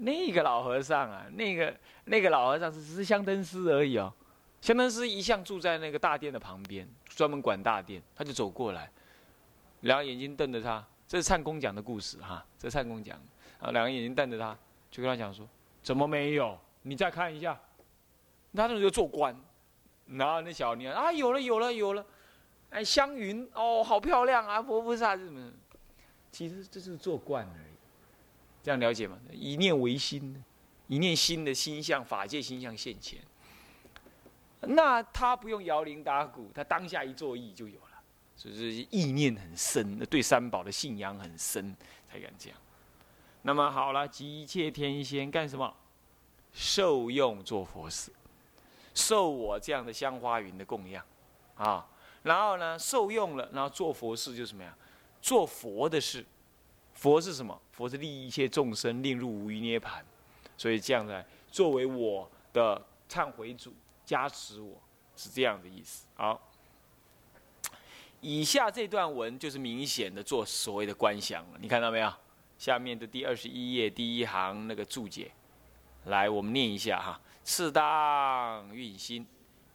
[0.00, 1.74] 那个老和尚啊，那个
[2.04, 4.12] 那个老和尚是只是香灯师而已哦。
[4.60, 8.02] 香灯师一向住在那个大殿的旁边，专门管大殿。
[8.14, 8.90] 他就走过来，
[9.80, 10.84] 两个眼睛瞪着他。
[11.06, 13.18] 这是灿公讲的故事哈，这是灿公讲。
[13.58, 14.56] 啊，两个眼睛瞪着他，
[14.90, 15.48] 就跟他讲说
[15.82, 16.58] ：“怎么没有？
[16.82, 17.58] 你再看一下。”
[18.54, 19.34] 他那就做官，
[20.06, 22.04] 然后那小娘啊，有了有了有了，
[22.70, 25.52] 哎，香云哦，好漂亮啊，佛菩萨是什么？
[26.32, 27.69] 其实这是做官而已，
[28.62, 29.18] 这样了解吗？
[29.32, 30.44] 一念为心，
[30.86, 33.20] 一念心的心相，法界心相现前。
[34.60, 38.02] 那他不用摇铃打鼓，他当下一作意就有了，
[38.36, 41.74] 所以是意念很深，对三宝的信仰很深，
[42.10, 42.58] 才敢这样。
[43.42, 45.74] 那么好了，集一切天仙干什么？
[46.52, 48.12] 受用做佛事，
[48.92, 51.02] 受我这样的香花云的供养，
[51.54, 51.88] 啊，
[52.24, 54.76] 然后呢，受用了，然后做佛事就什么呀？
[55.22, 56.26] 做佛的事。
[56.92, 57.58] 佛是什么？
[57.80, 60.04] 佛是利益一切众生，令入无余涅盘。
[60.58, 63.72] 所以这样的，作为我的忏悔主。
[64.04, 64.76] 加持我
[65.14, 66.04] 是这样的意思。
[66.14, 66.50] 好，
[68.20, 71.58] 以下这段文就是明显的做所谓的观想了。
[71.60, 72.12] 你看到没有？
[72.58, 75.30] 下面的第二十一页第一行那个注解，
[76.06, 77.20] 来，我们念一下哈。
[77.44, 79.24] 次当运心，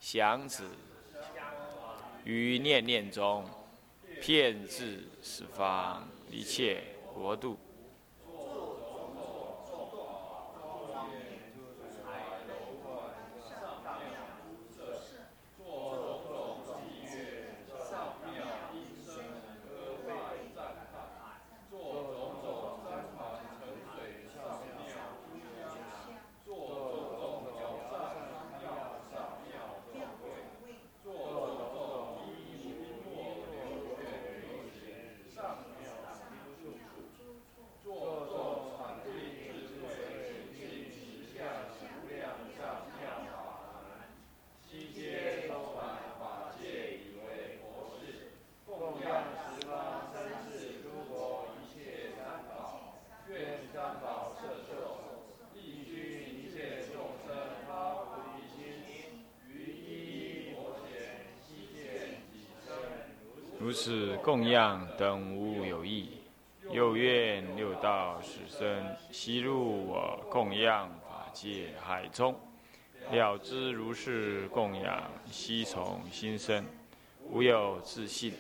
[0.02, 0.69] 想子
[2.25, 3.50] 于念念中，
[4.22, 7.58] 遍至十方一切国度。
[63.66, 66.20] 如此供养等无有异，
[66.70, 72.40] 又愿六道使生悉入我供养法界海中，
[73.09, 76.64] 了知如是供养悉从心生，
[77.24, 78.36] 无有自信。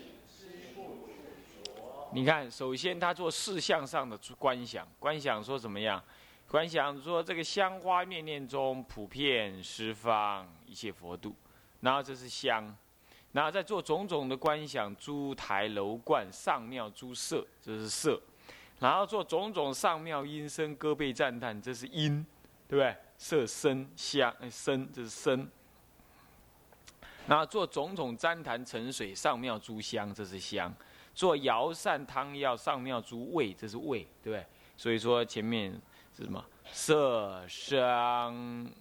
[2.13, 5.99] 你看，首先他做事相上的观想，观想说怎么样？
[6.47, 11.35] 观想说这个香花念念中普遍十方一切佛度，
[11.79, 12.77] 然后这是香。
[13.35, 18.17] 然后再做种种的观想，诸台楼观上庙诸色，这是色；
[18.79, 22.25] 然后做种种上庙音声歌贝赞叹，这是音，
[22.65, 22.95] 对不对？
[23.17, 25.45] 色声香声，这是声。
[27.27, 30.71] 然后做种种旃檀沉水上庙诸香，这是香；
[31.13, 34.45] 做摇扇汤药上庙诸味，这是味，对不对？
[34.77, 35.73] 所以说前面
[36.15, 36.41] 是什么？
[36.71, 38.71] 色香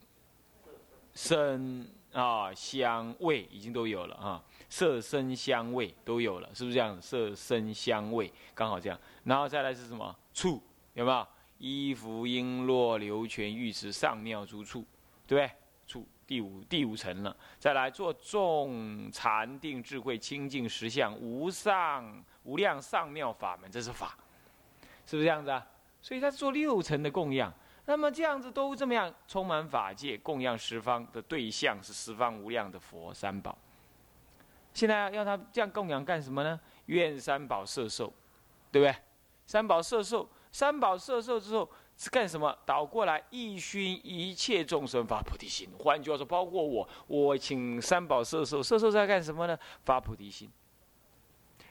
[1.12, 1.88] 声。
[2.14, 7.02] 啊，香味已经都有了啊，色声香味都有了，是不是这样？
[7.02, 10.16] 色声香味刚好这样，然后再来是什么？
[10.32, 10.62] 处
[10.94, 11.26] 有没有？
[11.58, 14.84] 衣服璎珞流泉玉池上妙诸处，
[15.26, 15.50] 对不对？
[15.86, 17.36] 处第五第五层了。
[17.58, 24.16] 再来做众禅定智慧清净实相无上无量上妙法门，这是法，
[25.04, 25.66] 是不是这样子啊？
[26.00, 27.52] 所以他做六层的供养。
[27.86, 33.56] 那么这样子都这么样，充满法界供养十方的对象是十方无量的佛三宝。
[34.72, 36.58] 现在要他这样供养干什么呢？
[36.86, 38.12] 愿三宝摄受，
[38.72, 38.96] 对不对？
[39.46, 42.56] 三宝摄受，三宝摄受之后是干什么？
[42.64, 45.68] 倒过来一熏一切众生发菩提心。
[45.78, 49.56] 换句话说，包括我，我请三宝摄受，摄受在干什么呢？
[49.84, 50.50] 发菩提心。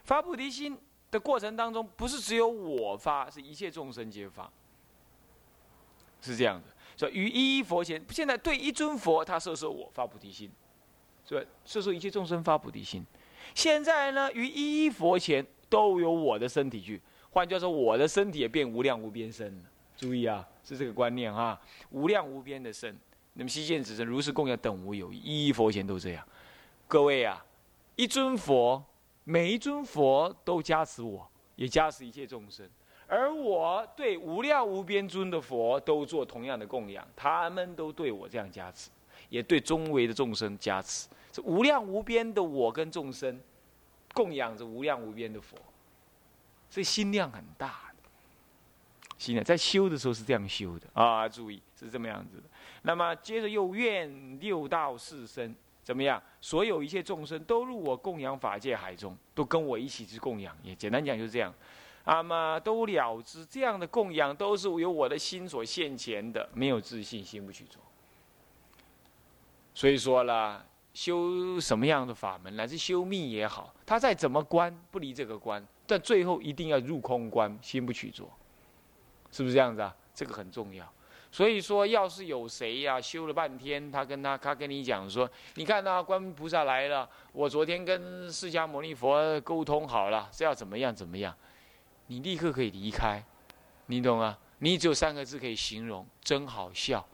[0.04, 0.77] 发菩提心
[1.09, 4.50] 的过程当中，不是只有我发，是一切众生皆发。
[6.23, 10.49] 是这样的，说于一一佛前，现在对一尊佛，他摄受我发菩提心，
[11.27, 11.45] 是吧？
[11.65, 13.05] 摄受一切众生发菩提心。
[13.53, 19.63] 现在呢，于一一佛前都有我的身体去，换句话说，我的身体也变无量无边身了。
[19.97, 21.59] 注意啊，是这个观念啊，
[21.91, 22.97] 无量无边的身。
[23.33, 26.25] 那么西见子身如是供养等无有，一一佛前都这样。
[26.87, 27.43] 各位啊，
[27.95, 28.81] 一尊佛，
[29.23, 32.69] 每一尊佛都加持我，也加持一切众生。
[33.07, 38.89] 而我对无量无边尊的佛都做同样的供养，他们都对我这样加持，
[39.29, 41.07] 也对中维的众生加持。
[41.31, 43.39] 这无量无边的我跟众生
[44.13, 45.57] 供养着无量无边的佛，
[46.69, 47.91] 所以心量很大，
[49.17, 52.44] 心量，在修的时候是这样修的啊，注意是这么样子的。
[52.83, 56.21] 那么接着又愿六道四生怎么样？
[56.39, 60.56] 所有一切众生都入我供养法界海中，都跟我一起去供养。
[60.63, 61.53] 也简单讲就是这样。
[62.05, 67.81] 那么都了知这样的供养都是由我的心所现前的，没有自信心不去做。
[69.73, 78.29] 所以说了，修什么样的法门，乃至修密也好，他再怎么关不离这个关，但最后一定要入空关，心不去做，
[79.31, 79.95] 是不是这样子啊？
[80.13, 80.88] 这个很重要。
[81.31, 91.35] 所以说，要是有谁呀修了半天，他跟他他跟你讲说，你看呐，观音菩萨来了，我昨天跟释迦牟尼佛沟通好了，是要怎么样怎么样，
[92.07, 93.23] 你立刻可以离开，
[93.88, 94.38] 你懂吗？
[94.59, 97.05] 你只有三个字可以形容，真好笑，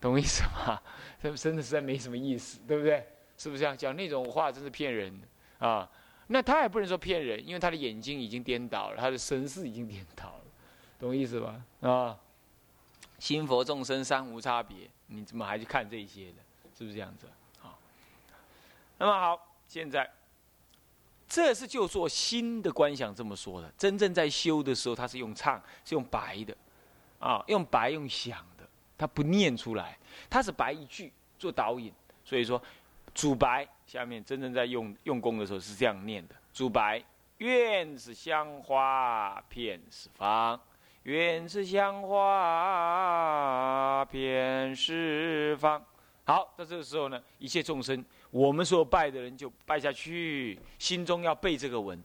[0.00, 0.80] 懂我意思吗？
[1.22, 3.06] 这真的实在没什么意思，对不对？
[3.36, 5.20] 是不是这样讲那种话，真是骗人
[5.58, 5.90] 啊！
[6.28, 10.44] 那他也不能说骗人，因为他的眼睛已经颠倒了，他的身世已经颠倒了，
[10.98, 11.60] 懂我意思吧？
[11.80, 12.18] 啊！
[13.18, 16.36] 心佛众生三无差别，你怎么还去看这些的？
[16.76, 17.26] 是不是这样子？
[17.58, 17.78] 好，
[18.98, 20.10] 那么好，现在
[21.34, 23.68] 这是就做心的观想这么说的。
[23.76, 26.56] 真正在修的时候，他是用唱，是用白的，
[27.18, 28.64] 啊，用白用想的，
[28.96, 29.98] 他不念出来，
[30.30, 31.92] 他是白一句做导引。
[32.24, 32.62] 所以说，
[33.12, 37.02] 主白下面真正在用用功的时候是这样念的：主白，
[37.38, 40.60] 愿是香花遍十方。
[41.02, 45.84] 愿是香花遍十方。
[46.26, 48.04] 好，在这个时候呢，一切众生，
[48.34, 51.96] 我们所拜的人就拜下去，心中要背这个文，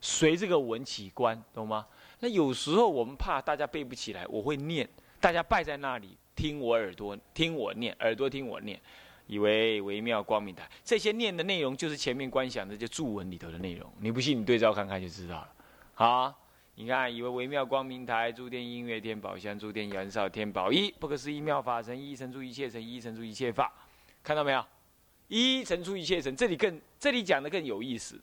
[0.00, 1.84] 随这个文起观，懂吗？
[2.20, 4.88] 那有时候我们怕大家背不起来，我会念，
[5.18, 8.80] 大家拜在那里，听我耳朵听我念，耳朵听我念，
[9.26, 10.70] 以为微妙光明台。
[10.84, 13.92] 这些念的内容就是前面观想的这注文里头的内容。
[13.98, 15.52] 你不信，你对照看看就知道了。
[15.94, 16.40] 好。
[16.76, 23.72] 你看，以为微妙光明台，诸天音乐天宝香，诸天燃烧天宝一，不可思议妙法神，一成出一切神，一成出一切法，
[24.22, 24.64] 看到没有？
[25.34, 28.16] 一成出一切成，这里更这里讲的更有意思。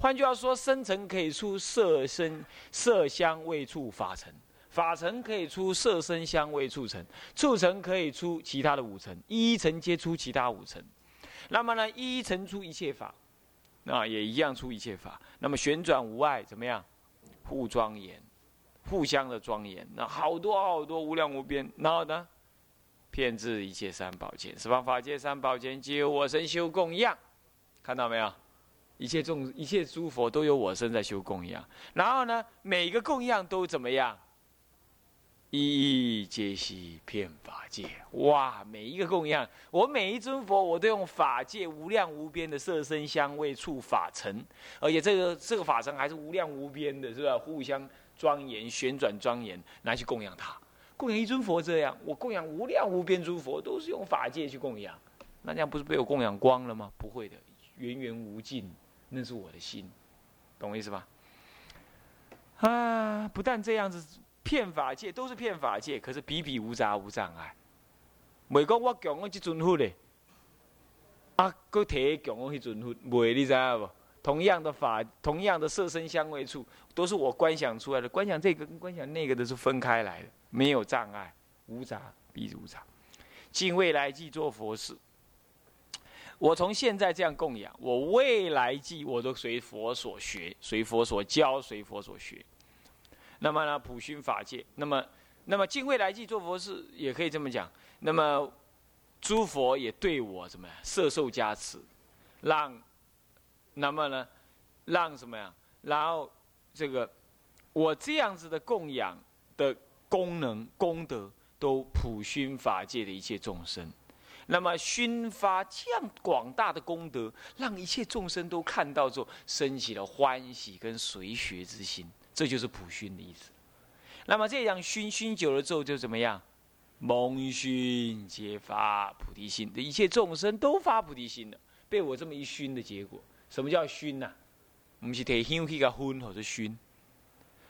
[0.00, 4.32] 换句话说，生成可以出色身色香味触法成，
[4.68, 10.82] 法成可以出色身香味触成，触成可以出其他的五层，一层皆出其他五层。
[11.50, 13.14] 那么呢，一成出一切法，
[13.84, 15.20] 那也一样出一切法。
[15.38, 16.84] 那么旋转无碍，怎么样？
[17.44, 18.20] 互庄严，
[18.90, 22.26] 互相的庄严，那好多好多无量无边，然后呢，
[23.16, 27.16] 骗至一切三宝前，十方法界三宝前，皆有我身修供养，
[27.82, 28.30] 看到没有？
[28.98, 34.18] 一切众一切诸佛都有我身在修供养，然后呢，每一个供养都怎么样？
[35.48, 38.62] 一一皆悉遍法界，哇！
[38.64, 44.44] 每一个供养，我每一尊佛，我都用法界无量无边的色身香味触法尘，
[44.78, 47.38] 而且这个这个法尘还是无量无边的，是吧？
[47.38, 50.54] 互相庄严、旋转庄严，拿去供养他。
[50.96, 54.98] 供养一尊佛这样，我供养无量无边诸佛，都是用法界去供养，
[55.42, 56.90] 那这样不是被我供养光了吗？
[56.96, 57.36] 不会的，
[57.76, 58.70] 源源无尽，
[59.08, 59.90] 那是我的心，
[60.58, 61.06] 懂我意思吧？
[62.58, 64.20] 啊，不但这样子。
[64.46, 67.52] 骗法界都是骗法界，可是比比无杂无障碍。
[68.50, 69.92] 未讲我讲我这尊佛嘞，
[71.34, 73.90] 啊，搁提讲我迄尊佛，未你知影不？
[74.22, 78.08] 同样的法，同样的色身香味触，都是我观想出来的。
[78.08, 81.30] 观想这个跟观想那个都是分开来的，没有障碍，
[81.66, 82.82] 无杂，必无杂。
[83.52, 84.96] 尽未来即做佛事。
[86.38, 92.42] 我从现在这样供养，我未来即我都随佛所学，随佛所教，随佛所学。
[93.40, 95.04] 那么呢，普熏法界，那么，
[95.44, 97.70] 那么敬未来际做佛事，也可以这么讲。
[97.98, 98.50] 那么，
[99.20, 101.78] 诸佛也对我怎么样，摄受加持，
[102.40, 102.82] 让，
[103.74, 104.26] 那么呢，
[104.86, 105.54] 让什么呀？
[105.82, 106.32] 然后
[106.72, 107.10] 这个，
[107.74, 109.18] 我这样子的供养
[109.58, 109.76] 的
[110.08, 113.92] 功能功德，都普熏法界的一切众生。
[114.46, 122.06] 那么熏发这样广大的功德，让一切众生都看到之后，升起了欢喜跟随学之心。
[122.32, 123.50] 这就是普熏的意思。
[124.26, 126.40] 那么这样熏熏久了之后，就怎么样？
[126.98, 131.58] 蒙熏皆发菩提心，一切众生都发菩提心了。
[131.88, 134.32] 被我这么一熏的结果，什么叫熏呐？
[135.00, 136.76] 不是提香去个熏或者熏，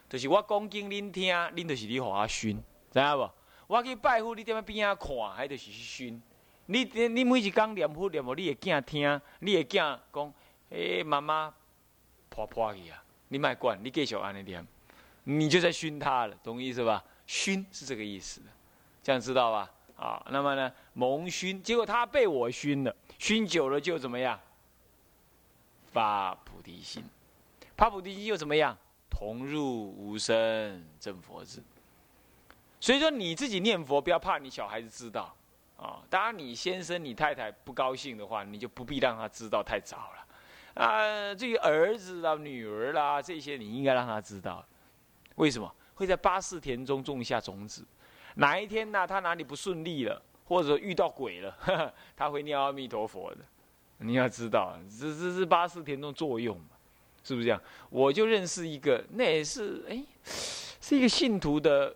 [0.09, 3.31] 就是我讲经恁听，恁就是你互我熏，知影不？
[3.67, 6.23] 我去拜佛，你踮边仔看，还就是去熏。
[6.67, 10.35] 你你每一工念佛念佛，你会囝听，你会囝讲，
[10.71, 11.53] 诶，妈妈
[12.29, 13.03] 破破去啊！
[13.29, 14.65] 你卖管，你继续安尼念，
[15.25, 17.03] 你就在熏他了，懂意思吧？
[17.27, 18.41] 熏是这个意思，
[19.03, 19.71] 这样知道吧？
[19.97, 24.39] 啊，那么呢，蒙熏，结果他被我熏了，熏久了就怎么样？
[25.93, 27.03] 发菩提心，
[27.77, 28.77] 发菩提心又怎么样？
[29.19, 31.63] 同入无生正佛智，
[32.79, 35.35] 所以说你自己念佛，不要怕你小孩子知道
[35.79, 36.03] 啊。
[36.11, 40.85] 当然，你先生、你太太不高兴的话，你就不必让他知道太早了。
[40.85, 44.63] 啊，至于儿子啦、女儿啦这些，你应该让他知道。
[45.37, 47.83] 为什么会在八四田中种下种子？
[48.35, 49.07] 哪一天呢？
[49.07, 53.39] 他哪里不顺利了，或者遇到鬼了， 他会念阿弥陀佛的。
[53.97, 56.76] 你要知道，这这是八四田中作用嘛？
[57.27, 57.61] 是不是这样？
[57.91, 61.93] 我就认识一个，那也是哎，是一个信徒的，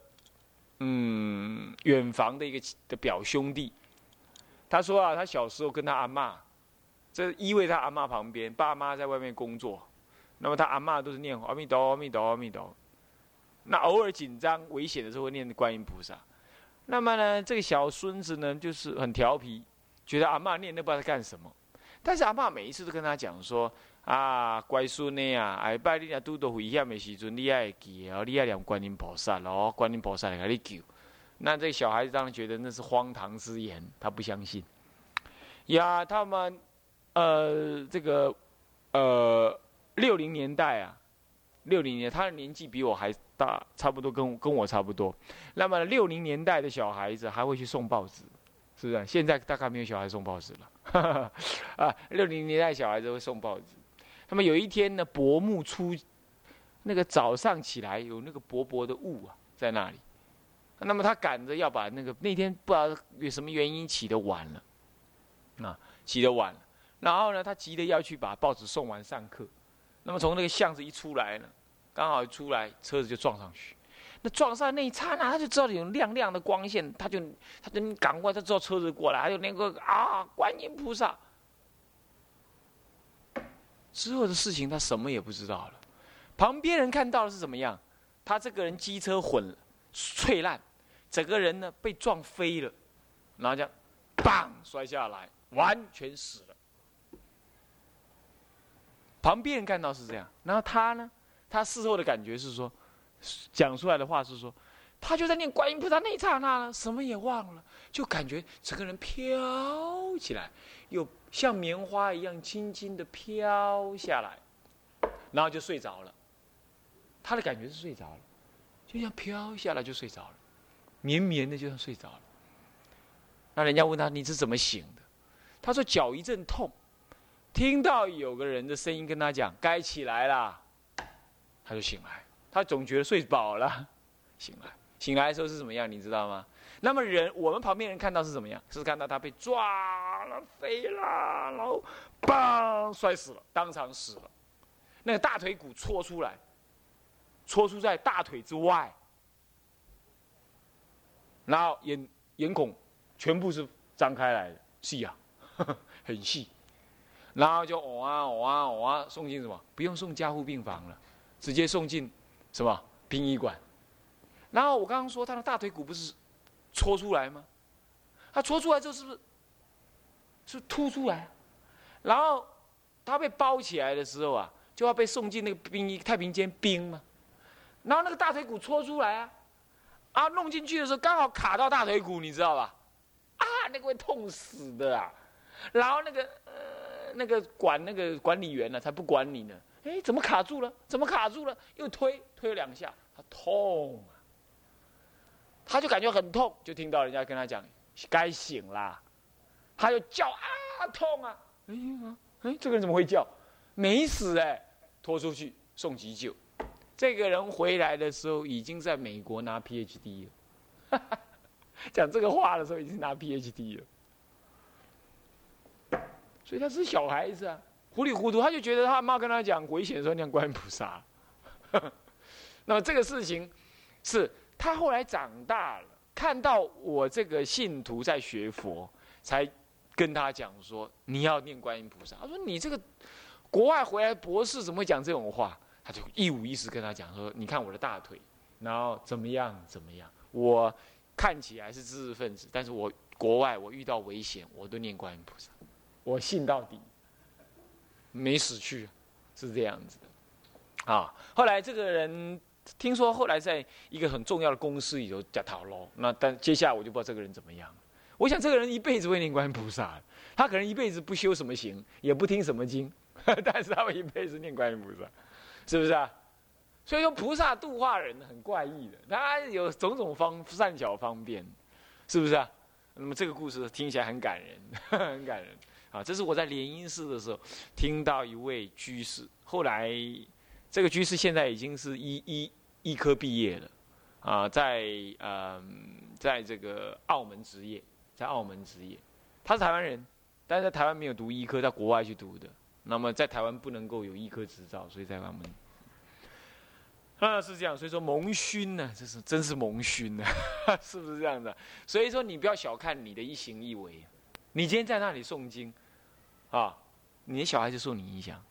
[0.81, 3.73] 嗯，远房的一个的表兄弟。
[4.69, 6.37] 他说啊，他小时候跟他阿妈。
[7.13, 9.81] 这依偎他阿妈旁边，爸妈在外面工作，
[10.39, 12.75] 那么他阿妈都是念阿弥陀阿弥陀阿弥陀。
[13.65, 16.19] 那偶尔紧张危险的时候会念观音菩萨。
[16.87, 19.63] 那么呢，这个小孙子呢就是很调皮，
[20.07, 21.53] 觉得阿妈念那不知道在干什么。
[22.03, 23.71] 但是阿妈每一次都跟他讲说
[24.05, 30.83] ：“啊，乖孙呢呀，下拜你啊拄到危险的时阵，你爱记哦，你爱念观音菩萨咯，观音菩萨来给你救。”
[31.39, 34.63] 那这个小孩子当然觉得那是荒唐之言，他不相信。
[35.67, 36.59] 呀，他们。
[37.13, 38.33] 呃，这个，
[38.93, 39.61] 呃，
[39.97, 40.97] 六零年代啊，
[41.65, 45.13] 六零年，他的年纪比我还大，差不多跟跟我差不多。
[45.55, 48.23] 那么六零年代的小孩子还会去送报纸，
[48.77, 49.05] 是不是？
[49.07, 51.33] 现在大概没有小孩送报纸了。
[51.77, 53.65] 啊，六零年代小孩子会送报纸。
[54.31, 55.95] 那么有一天呢，薄暮初，
[56.85, 60.01] 那个早上起来有那个薄薄的雾啊，在那里。
[60.79, 64.63] 那么他赶着要把那个那天不知道有什么原因起得晚了，
[65.69, 66.61] 啊，起得晚了。
[67.01, 69.47] 然后呢，他急着要去把报纸送完上课。
[70.05, 71.47] 那么从那个巷子一出来呢，
[71.93, 73.77] 刚好一出来，车子就撞上去。
[74.23, 77.21] 那撞上那一刹那，他就知道有亮亮的光线，他就
[77.61, 81.19] 他就赶快，他知道车子过来，还有那个啊，观音菩萨。
[83.93, 85.75] 之后的事情他什么也不知道了。
[86.37, 87.79] 旁边人看到的是怎么样？
[88.25, 89.55] 他这个人机车混了
[89.93, 90.61] 碎烂，
[91.11, 92.73] 整个人呢被撞飞了，
[93.37, 93.71] 然后这样，
[94.17, 96.57] 砰摔下来，完全死了。
[99.21, 101.11] 旁边人看到是这样，然后他呢？
[101.49, 102.71] 他事后的感觉是说，
[103.53, 104.55] 讲出来的话是说，
[105.01, 110.51] 他就在念观音菩萨那一刹那呢，什么也忘了，就感觉整个人飘起来，
[110.91, 114.39] 又像棉花一样轻轻的飘下来，
[115.33, 116.15] 然后就睡着了。
[117.23, 118.21] 他的感觉是睡着了，
[118.87, 120.35] 就像飘下来就睡着了，
[121.01, 122.21] 绵绵的就像睡着了。
[123.55, 125.03] 那人家问他你是怎么醒的？
[125.63, 126.71] 他说脚一阵痛。
[127.53, 130.57] 听到有个人的声音跟他讲：“该起来了。”
[131.67, 132.25] 他就醒来。
[132.49, 133.89] 他总觉得睡饱了，
[134.39, 134.71] 醒来。
[135.01, 135.91] 醒来的时候是怎么样？
[135.91, 136.47] 你知道吗？
[136.83, 138.63] 那么人，我们旁边人看到是怎么样？
[138.71, 141.01] 是看到他被抓了、飞了，
[141.57, 141.83] 然后
[142.21, 144.31] 嘣摔死了，当场死了。
[145.03, 146.39] 那个大腿骨戳出来，
[147.47, 148.95] 戳出在大腿之外，
[151.47, 152.75] 然后眼眼孔
[153.17, 153.67] 全部是
[153.97, 155.17] 张开来的，细啊，
[156.05, 156.49] 很细。
[157.33, 159.59] 然后就哦啊哦啊哦啊，送进什么？
[159.75, 160.99] 不用送加护病房了，
[161.41, 162.11] 直接送进
[162.53, 163.59] 什么殡仪馆。
[164.51, 166.13] 然后我刚刚说他的大腿骨不是
[166.73, 167.45] 戳出来吗？
[168.33, 169.21] 他戳出来之后是不是
[170.47, 171.29] 是凸出来？
[172.03, 172.47] 然后
[173.05, 177.01] 他被包起来的时候啊，就要被送进那个殡仪太平间冰嘛。
[177.83, 179.31] 然后那个大腿骨戳出来啊，
[180.13, 182.75] 啊弄进去的时候刚好卡到大腿骨，你知道吧？
[183.39, 185.13] 啊，那个会痛死的啊！
[185.73, 186.53] 然后那个呃。
[187.17, 189.61] 那个管那个管理员呢，才不管你呢。
[189.83, 190.73] 哎，怎么卡住了？
[190.87, 191.57] 怎么卡住了？
[191.75, 194.01] 又推推了两下，他痛，
[195.71, 197.65] 他就感觉很痛，就听到人家跟他讲
[198.09, 199.01] 该醒啦，
[199.77, 203.25] 他就叫啊痛啊，哎呀，哎，这个人怎么会叫？
[203.77, 204.61] 没死哎，
[205.01, 206.35] 拖出去送急救。
[206.97, 210.27] 这个人回来的时候已经在美国拿 PhD
[210.91, 211.01] 了，
[211.95, 213.85] 讲这个话的时候已经拿 PhD 了。
[216.45, 217.57] 所以他是小孩子啊，
[217.95, 221.01] 糊里糊涂，他就觉得他妈跟他讲危险的时候念观音菩萨。
[222.67, 223.49] 那么这个事情，
[224.03, 224.29] 是
[224.61, 228.87] 他后来长大了，看到我这个信徒在学佛，
[229.23, 229.51] 才
[229.95, 232.15] 跟他讲说你要念观音菩萨。
[232.21, 232.79] 他说你这个
[233.51, 235.59] 国外回来博士怎么会讲这种话？
[235.83, 238.21] 他就一五一十跟他讲说，你看我的大腿，
[238.59, 240.73] 然后怎么样怎么样，我
[241.17, 245.51] 看起来是知识分子，但是我国外我遇到危险，我都念观音菩萨。
[246.05, 246.79] 我信到底，
[248.13, 248.87] 没死去，
[249.35, 251.15] 是这样子的，啊！
[251.35, 252.41] 后来这个人
[252.79, 255.89] 听说，后来在一个很重要的公司里头叫讨喽。
[255.97, 257.69] 那但接下来我就不知道这个人怎么样。
[258.17, 260.01] 我想这个人一辈子会念观音菩萨，
[260.37, 262.93] 他可能一辈子不修什么行，也不听什么经，
[263.45, 265.11] 但是他会一辈子念观音菩萨，
[265.67, 266.11] 是不是啊？
[266.85, 271.47] 所以说菩萨度化人很怪异的，他有种种方善巧方便，
[272.09, 272.49] 是不是啊？
[272.95, 274.59] 那么这个故事听起来很感人，
[274.91, 275.57] 很感人
[275.91, 276.03] 啊！
[276.05, 277.41] 这是我在莲因寺的时候
[277.75, 279.91] 听到一位居士，后来
[280.71, 283.71] 这个居士现在已经是医医医科毕业了
[284.21, 284.85] 啊，在
[285.19, 287.83] 嗯，在这个澳门执业，
[288.15, 288.97] 在澳门执业，
[289.43, 290.07] 他是台湾人，
[290.47, 292.49] 但是在台湾没有读医科，在国外去读的。
[292.85, 295.43] 那么在台湾不能够有医科执照，所以在澳门。
[297.19, 300.25] 啊，是这样，所以说蒙熏呢，这是真是蒙熏呢，
[300.81, 301.55] 是不是这样的？
[301.87, 304.03] 所以说你不要小看你的一行一为，
[304.53, 305.73] 你今天在那里诵经，
[306.51, 306.75] 啊，
[307.27, 308.43] 你的小孩子受你影响，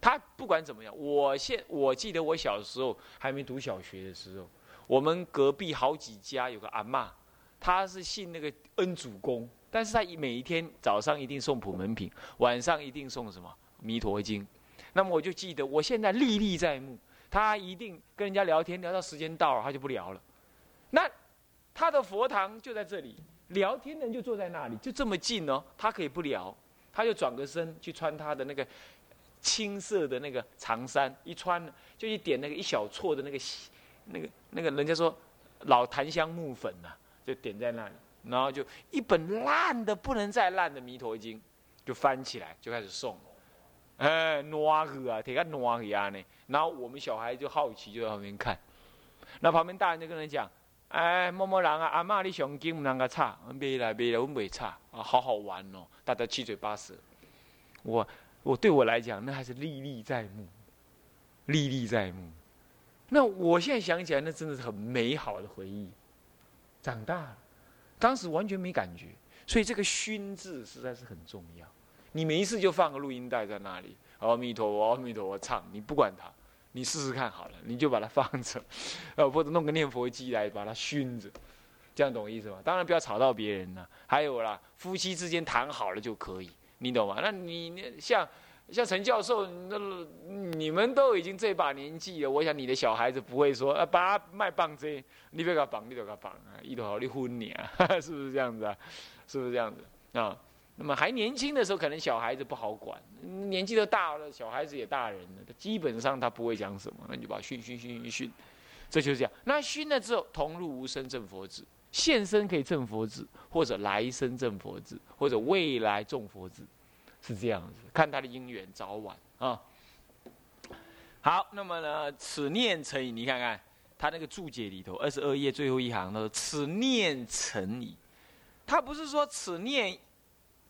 [0.00, 4.48] 他不管怎么样，我现我记得我小时候还没读小学的时候，
[4.86, 7.12] 我们隔壁好几家有个阿妈，
[7.58, 14.46] 她是信那个恩主公，但是她每一天早上一定送普门品，晚上一定送什么弥陀经，
[14.92, 16.98] 那么我就记得我现在历历在目。
[17.30, 20.22] 他一定跟人家聊天，聊到时间到了，他就不聊了。
[20.92, 21.06] 那
[21.74, 23.14] 他的佛堂就在这里，
[23.48, 25.62] 聊天的人就坐在那里，就这么近哦。
[25.76, 26.56] 他可以不聊，
[26.90, 28.66] 他就转个身去穿他的那个
[29.48, 33.38] 青色的那个长衫，一穿就一点那个一小撮的那个
[34.04, 35.16] 那个那个人家说
[35.60, 36.88] 老檀香木粉呐，
[37.26, 41.38] 就点在那里，然后就一本烂的不能再烂的《弥陀经》
[41.86, 43.14] 就翻起来，就开始诵。
[43.96, 46.22] 哎，挪去啊，提个挪去啊呢。
[46.48, 48.58] 然后我们小孩就好奇，就在旁边看。
[49.40, 50.48] 那旁边大人就跟人讲
[50.88, 56.94] ：“哎，某某人啊，阿妈你上经唔能够差，别来别来，我袂差啊，好好玩哦，大家七嘴八舌。”
[57.82, 58.06] 我
[58.42, 60.46] 我对我来讲，那还是历历在目，
[61.46, 62.30] 历历在目。
[63.10, 65.90] 那我现在想起来，那真的是很美好的回忆。
[66.80, 67.38] 长大了，
[67.98, 69.06] 当时完全没感觉，
[69.46, 71.66] 所以这个“熏”字实在是很重要。
[72.12, 76.32] 你没事就放个录音带在那里，阿弥陀佛，阿弥陀佛，唱，你不管它，
[76.72, 78.62] 你试试看好了，你就把它放着，
[79.16, 81.28] 呃，或者弄个念佛机来把它熏着，
[81.94, 82.60] 这样懂我意思吗？
[82.64, 83.88] 当然不要吵到别人了。
[84.06, 87.18] 还有啦，夫妻之间谈好了就可以，你懂吗？
[87.20, 88.28] 那你像
[88.70, 89.78] 像陈教授，那
[90.56, 94.86] 你们都已经这把年纪了，我想你的小孩子不会说啊，把卖棒子，
[95.30, 98.76] 你别给他绑，你别给他绑啊，一头好你昏你啊，是不是这样子啊？
[99.26, 99.84] 是不是这样子
[100.18, 100.36] 啊？
[100.76, 102.96] 那么还年轻的时候，可能小孩子不好管；
[103.48, 108.32] 年纪都大了，小孩子也大人了，基本上他不会讲什么，那你就把训训训训训，
[108.88, 109.32] 这就是这样。
[109.44, 111.64] 那训了之后，同入无生正佛子，
[111.98, 116.62] 现身可以正佛子，或者来生正佛子，或者未来种佛子，
[117.20, 117.82] 是这样子。
[117.92, 119.60] 看他的因缘早晚啊。
[121.20, 123.10] 好，那么呢，此念成矣。
[123.10, 123.60] 你看看
[123.98, 127.96] 他那个注解里头，二十二页最后一行，他说：“此念成矣。”
[128.64, 129.98] 他不是说此念。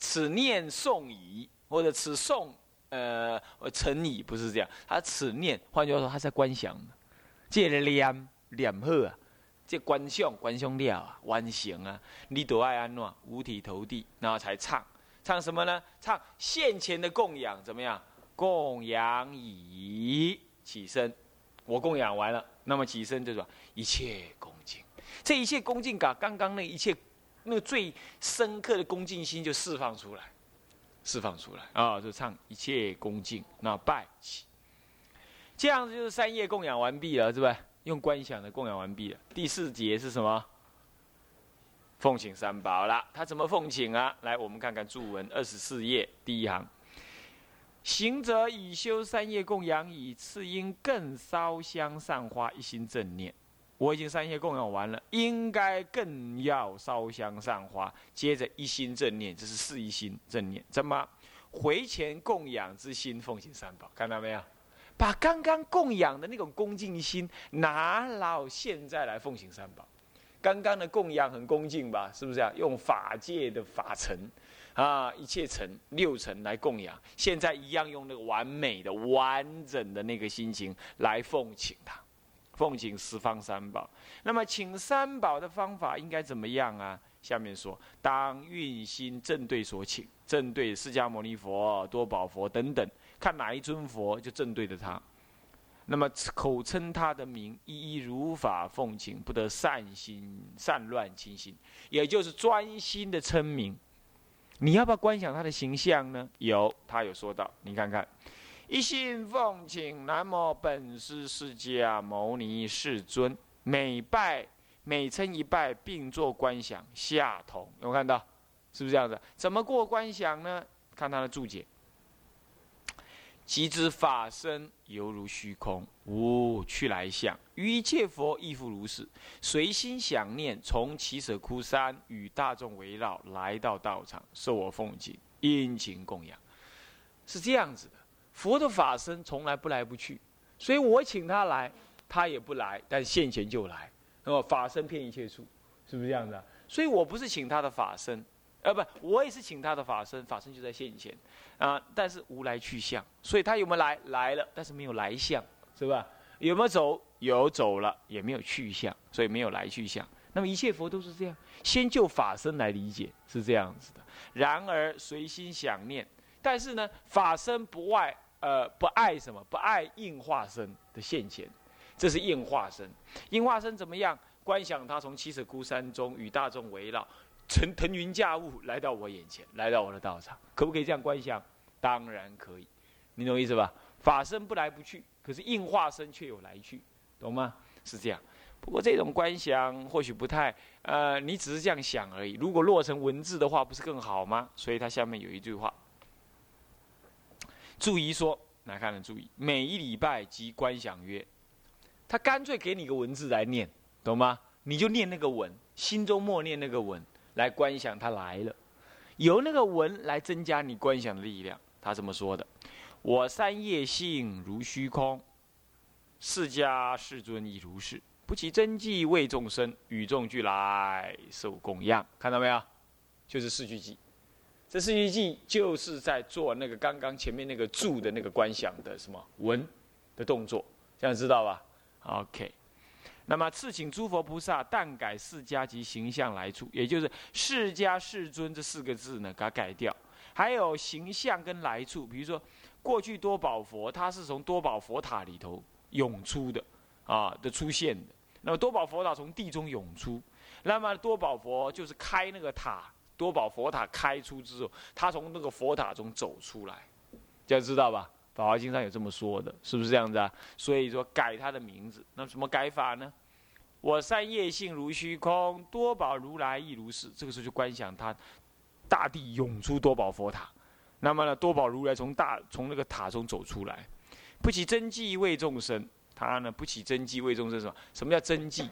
[0.01, 2.51] 此念诵矣，或者此诵
[2.91, 3.41] 呃
[3.73, 4.69] 成矣，不是这样。
[4.87, 6.81] 他此念，换句话说，他在观想，
[7.51, 9.19] 借了念念好啊，
[9.69, 14.85] 这观想观想了啊，完成啊，你都爱安怎五体投地，然后才唱，
[15.23, 15.81] 唱什么呢？
[16.01, 18.03] 唱现前的供养怎么样？
[18.35, 21.15] 供养已起身，
[21.67, 24.83] 我供养完了，那么起身就说一切恭敬，
[25.23, 26.97] 这一切恭敬感，刚刚那一切。
[27.45, 30.23] 那个最深刻的恭敬心就释放出来，
[31.03, 31.99] 释放出来啊！
[31.99, 34.45] 就唱一切恭敬，那拜起，
[35.57, 37.57] 这样子就是三业供养完毕了，是吧？
[37.89, 39.19] 用观想的供养完毕了。
[39.33, 40.45] 第四节是什么？
[41.99, 43.03] 奉请三宝了。
[43.15, 44.15] 他怎么奉请啊？
[44.21, 46.65] 来，我们看看注文二十四页第一行：
[47.83, 53.33] 行者已修三业供养以，次应更烧香上花，一心正念。
[53.79, 60.63] 我已经三业供养完了，应该更要烧香上花，接着一心正念，这是四一心正念。
[60.69, 61.09] 怎么
[61.51, 63.91] 回前供养之心奉行三宝？
[63.95, 64.41] 看到没有？
[64.99, 69.87] 把刚刚供养的那种恭敬心拿到现在来奉行三宝。
[70.43, 72.11] 刚刚的供养很恭敬吧？
[72.13, 72.53] 是不是啊？
[72.57, 74.19] 用法界的法尘
[74.75, 82.01] 啊，一切尘六尘来供养，现在一样用那个完美的、完整的那个心情来奉请他。
[82.55, 83.89] 奉请十方三宝，
[84.25, 86.99] 那么请三宝的方法应该怎么样啊？
[87.23, 95.01] 下面说，当运心正对所请，正对释迦牟尼佛、多宝佛等等，看哪一尊佛就正对着他。
[95.87, 101.57] 那么口称他的名，一一如法奉请，不得善心善乱清心，
[101.89, 103.75] 也就是专心的称名。
[104.59, 106.29] 你要不要观想他的形象呢？
[106.39, 108.07] 有，他有说到，你看看。
[108.67, 114.47] 一心奉请南无本师释迦牟尼世尊，每拜
[114.85, 117.73] 每称一拜，并作观想下同。
[117.81, 118.19] 有看到？
[118.75, 119.19] 是不是这样子？
[119.37, 120.63] 怎么过观想呢？
[120.95, 121.65] 看他的注解：
[123.49, 127.35] 即知法身犹如虚空，无去来相。
[127.55, 129.09] 于一切佛亦复如是。
[129.41, 136.39] 随心想念，从起舍窟山与大众围绕，来到道场，受我奉请，殷勤供养。
[137.27, 137.95] 是这样子的。
[138.35, 140.21] 佛的法身从来不来不去，
[140.59, 141.73] 所以我请他来，
[142.07, 143.91] 他也不来，但现前就来。
[144.25, 145.43] 那么法身遍一切处，
[145.87, 146.39] 是不是这样子？
[146.69, 148.23] 所以我不是请他的法身。
[148.63, 151.17] 呃，不，我也是请他的法身，法身就在现前，
[151.59, 153.99] 啊，但是无来去相，所以他有没有来？
[154.07, 155.43] 来了，但是没有来相，
[155.79, 156.07] 是吧？
[156.39, 157.01] 有没有走？
[157.21, 160.07] 有走了，也没有去相，所以没有来去相。
[160.35, 164.01] 那么一切佛都是这样，先就法身来理解，是这样子的。
[164.35, 166.07] 然而随心想念，
[166.41, 169.43] 但是呢，法身不外，呃，不爱什么？
[169.51, 171.49] 不爱应化身的现前，
[171.97, 172.89] 这是应化身。
[173.31, 174.17] 应化身怎么样？
[174.45, 177.07] 观想他从七尺孤山中与大众围绕。
[177.49, 181.43] 乘腾云驾雾来到我眼前，来到我的道场，可不可以这样观想？
[181.81, 182.67] 当然可以，
[183.15, 183.73] 你懂意思吧？
[184.01, 186.83] 法身不来不去，可是应化身却有来去，
[187.19, 187.55] 懂吗？
[187.85, 188.21] 是这样。
[188.61, 192.35] 不过这种观想或许不太，呃，你只是这样想而已。
[192.35, 194.51] 如果落成文字的话，不是更好吗？
[194.57, 195.73] 所以它下面有一句话，
[197.79, 201.25] 注意说，来看了注意，每一礼拜即观想曰，
[202.09, 203.71] 他干脆给你个文字来念，
[204.03, 204.41] 懂吗？
[204.65, 207.01] 你就念那个文，心中默念那个文。
[207.39, 208.55] 来观想他来了，
[209.17, 211.59] 由那个文来增加你观想的力量。
[211.81, 212.45] 他这么说的
[213.01, 215.21] ：“我三业性如虚空，
[216.19, 222.61] 释迦世尊亦如是，不其真迹为众生，与众俱来受供养。”看到没有？
[223.29, 223.97] 就是四句偈。
[224.69, 229.65] 这四句偈就是在做那个刚刚前面那个住的那个观想的什么文
[230.17, 230.65] 的动作，
[230.99, 231.63] 这样知道吧
[232.03, 232.53] ？OK。
[233.31, 239.95] 那么赐请诸佛菩萨，但改释迦及形象来处，也就是释迦世尊这四个字呢，给它改掉。
[240.33, 242.41] 还有形象跟来处，比如说
[242.83, 246.65] 过去多宝佛，它是从多宝佛塔里头涌出的，
[247.05, 248.15] 啊的出现的。
[248.41, 250.23] 那么多宝佛塔从地中涌出，
[250.63, 256.87] 那么多宝佛就是开那个塔，多宝佛塔开出之后，他从那个佛塔中走出来，
[257.47, 258.09] 这样知道吧？
[258.39, 260.33] 法华经上有这么说的，是不是这样子啊？
[260.57, 263.13] 所以说改他的名字，那什么改法呢？
[263.81, 267.11] 我三业性如虚空，多宝如来亦如是。
[267.17, 268.15] 这个时候就观想他，
[268.89, 270.49] 大地涌出多宝佛塔，
[271.01, 273.85] 那么呢，多宝如来从大从那个塔中走出来，
[274.41, 275.85] 不起真迹为众生。
[276.15, 277.75] 他呢不起真迹为众生什么？
[277.93, 278.71] 什么叫真迹？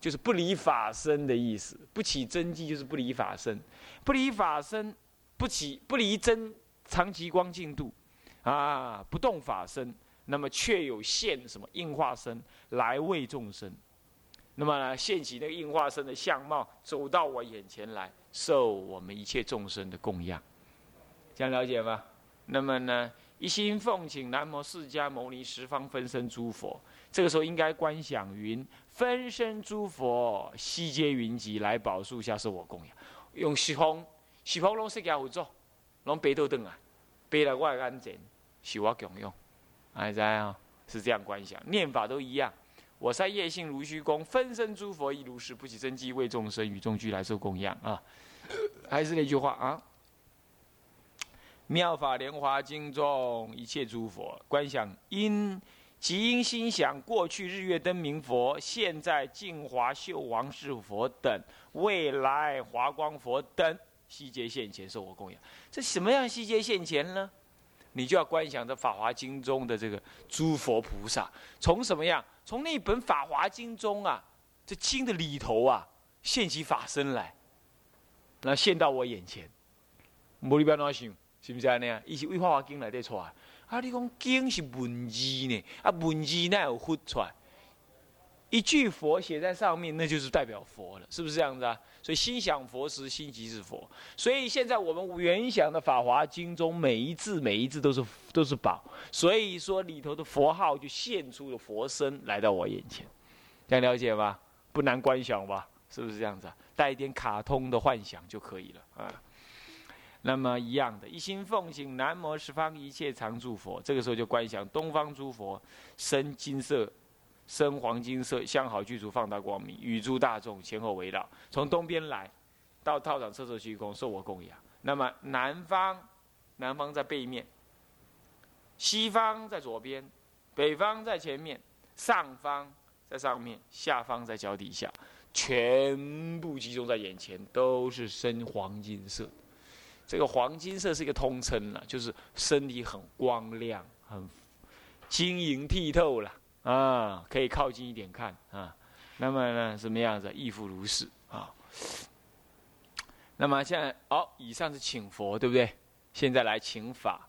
[0.00, 1.76] 就是不离法身的意思。
[1.92, 3.60] 不起真迹就是不离法身，
[4.04, 4.94] 不离法身，
[5.36, 6.54] 不起不离真
[6.84, 7.92] 长极光净度。
[8.42, 9.94] 啊，不动法身，
[10.26, 13.72] 那么却有现什么应化身来为众生，
[14.54, 20.42] 那么呢，现起那个应化身的相貌，走到我眼前来，受我们一切众生的供养，
[21.34, 22.02] 这样了解吗？
[22.46, 26.80] 那么呢，一心奉请南无释迦牟尼十方分身诸佛，
[27.12, 32.96] 这个时候应该观想云分身诸佛悉皆云集来宝树下受我供养，
[33.34, 34.04] 用十方
[34.44, 35.46] 十方拢释迦佛做，
[36.04, 36.78] 拢北斗灯啊，
[37.28, 38.18] 背来我安前。
[38.62, 39.32] 许我供用，
[39.94, 40.56] 还在啊？
[40.86, 42.52] 是这样观想，念法都一样。
[42.98, 48.02] 我在业性如虚空，分身诸佛亦如是，不起真迹为众生，与众俱来受供养啊！
[48.88, 49.82] 还是那句话啊，
[51.66, 55.60] 《妙法莲华经》中一切诸佛观想，因
[56.00, 61.40] 即因心想过去日月灯明佛，现在净华秀王世佛等，
[61.72, 65.40] 未来华光佛等，悉皆现前受我供养。
[65.70, 67.30] 这什么样悉皆现前呢？
[67.92, 72.24] 你就要观想着《法华经》中的这个诸佛菩萨，从什么样？
[72.44, 74.22] 从那本《法华经》中啊，
[74.64, 75.88] 这经的里头啊，
[76.22, 77.34] 现起法身来，
[78.42, 79.50] 那现到我眼前。
[80.40, 82.00] 无你不要那想，是不是安尼啊？
[82.06, 83.32] 伊是为《法华经》来得出来。
[83.66, 85.18] 啊，你讲经是文字
[85.48, 85.64] 呢？
[85.82, 87.34] 啊，文字那有发出来？
[88.50, 91.78] 一句佛写在上面，那就是代表佛了，是不是这样子啊？
[92.02, 93.86] 所以心想佛时，心即是佛。
[94.16, 98.82] 所以现在我们原想的《法华经》中，每一字每一字都是都是宝。
[99.12, 103.06] 所以说里头的佛号就现出了佛身来到我眼前，
[103.66, 104.38] 这样了解吗？
[104.72, 105.68] 不难观想吧？
[105.90, 106.56] 是不是这样子啊？
[106.74, 109.12] 带一点卡通的幻想就可以了啊。
[110.22, 115.60] 那么一样的，一心奉请南无十方一切常住佛，这个时候就观想东方诸佛
[115.98, 116.90] 身金色。
[117.48, 122.30] 深黄金色，相好具足，放大光明，与诸大众前后围绕，从东边来，
[122.84, 124.56] 到道场彻彻虚空，受我供养。
[124.82, 125.98] 那么南方，
[126.58, 127.44] 南方在背面，
[128.76, 130.08] 西方在左边，
[130.54, 131.58] 北方在前面，
[131.96, 132.70] 上方
[133.08, 134.92] 在上面，下方在脚底下，
[135.32, 139.28] 全部集中在眼前，都是深黄金色。
[140.06, 144.28] 这个黄金色是一个通称了，就是身体很光亮很
[145.08, 146.32] 晶莹剔透了
[146.70, 148.76] 啊，可以靠近一点看啊。
[149.16, 150.30] 那么呢，什么样子？
[150.34, 151.50] 亦复如是啊。
[153.38, 155.72] 那么现在，好，以上是请佛，对不对？
[156.12, 157.26] 现在来请法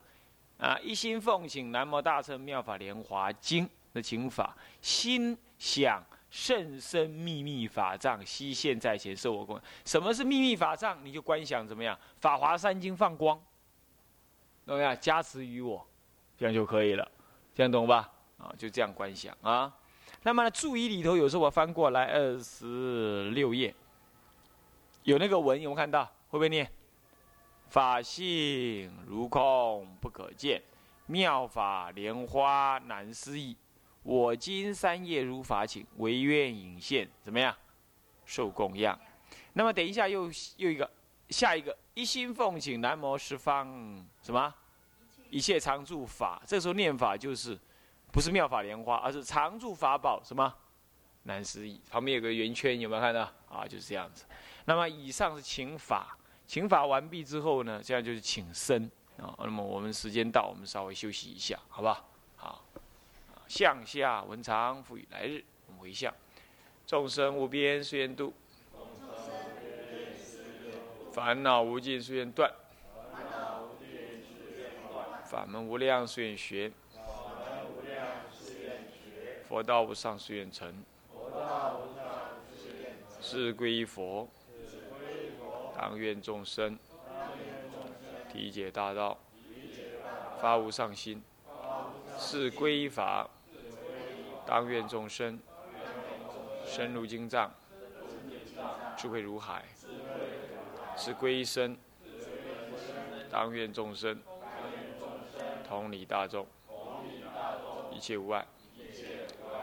[0.57, 9.61] 啊，一心奉请南无大乘妙法莲华经的请法，心想甚深秘密法藏悉现在前受我供。
[9.85, 10.97] 什么是秘密法藏？
[11.01, 11.97] 你就观想怎么样？
[12.19, 13.39] 法华三经放光，
[14.65, 14.97] 怎么样？
[14.99, 15.87] 加持于我，
[16.37, 17.09] 这样就可以了。
[17.55, 18.11] 这样懂吧？
[18.39, 19.71] 啊，就这样观想啊。
[20.23, 23.73] 那么注意里头，有时候我翻过来二十六页，
[25.03, 26.03] 有那个文有没有看到？
[26.29, 26.69] 会不会念？
[27.67, 30.61] 法性如空不可见，
[31.05, 33.55] 妙法莲花难思议。
[34.03, 37.55] 我今三业如法请，唯愿引现，怎么样？
[38.25, 38.99] 受供养。
[39.53, 40.89] 那么等一下又又一个，
[41.29, 43.67] 下一个一心奉请南无十方
[44.21, 44.53] 什么？
[45.29, 46.41] 一切常住法。
[46.45, 47.57] 这时候念法就是。
[48.11, 50.53] 不是妙法莲花，而是常住法宝，什么
[51.23, 51.79] 难思议？
[51.89, 53.21] 旁边有个圆圈，有没有看到？
[53.49, 54.25] 啊，就是这样子。
[54.65, 56.17] 那么以上是请法，
[56.47, 59.35] 请法完毕之后呢，这样就是请身啊。
[59.39, 62.09] 那么我们时间到，我们稍微休息一下，好不好？
[62.35, 62.65] 好。
[63.47, 66.13] 向下文长赋予来日，我们回向。
[66.85, 68.33] 众生无边誓愿度，
[71.11, 72.51] 烦恼无尽誓愿断，
[75.25, 76.71] 法门无量誓愿学。
[79.49, 80.71] 佛道无上誓愿成，
[83.19, 84.27] 是归依佛，
[85.75, 86.77] 当愿众生。
[88.31, 89.17] 体解大道，
[90.39, 91.23] 发无上心，
[92.15, 93.27] 是归依法，
[94.45, 95.39] 当愿众生。
[96.63, 97.51] 深入经藏，
[98.95, 99.65] 智慧如海，
[100.95, 101.75] 是归依身，
[103.31, 104.21] 当愿众生。
[105.67, 106.45] 同理大众，
[107.91, 108.45] 一切无碍。